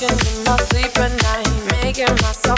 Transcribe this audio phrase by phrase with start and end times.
[0.00, 2.57] Watching in my sleep at night, making myself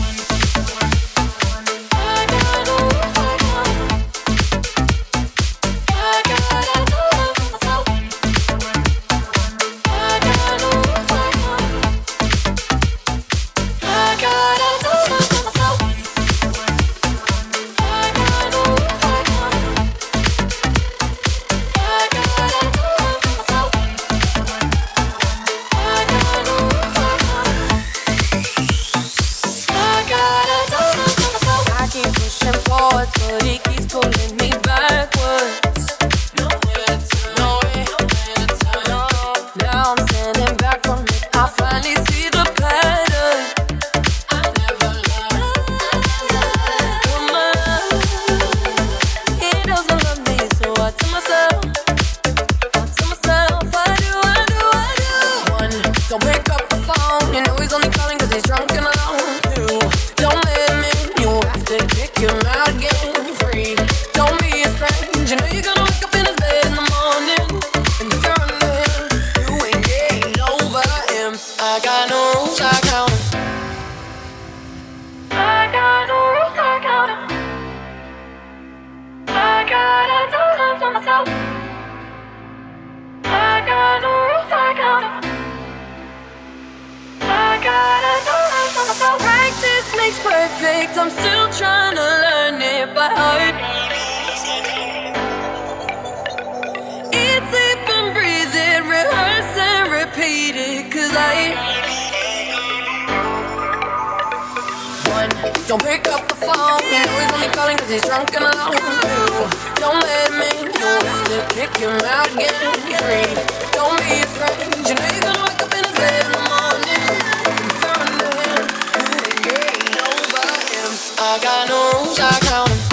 [33.19, 33.60] for it.
[71.63, 73.11] I got no rules, I count.
[75.29, 77.11] I got no rules, I count.
[79.27, 81.27] I got a ton of myself.
[83.25, 85.05] I got no rules, I count.
[87.21, 89.19] I got a ton of myself.
[89.21, 91.50] Practice makes perfect, I'm still.
[105.67, 106.81] Don't pick up the phone.
[106.91, 108.75] You know he's only calling cause he's drunk and alone.
[109.75, 110.73] Don't let him in.
[110.73, 112.53] You'll have to kick him out again.
[112.99, 113.29] Free.
[113.71, 114.57] Don't be afraid.
[114.87, 117.05] You know you're gonna wake up in his bed in the morning.
[117.79, 118.63] Thunder him.
[120.01, 120.91] Over him.
[121.19, 122.19] I got no rules.
[122.19, 122.90] I count him.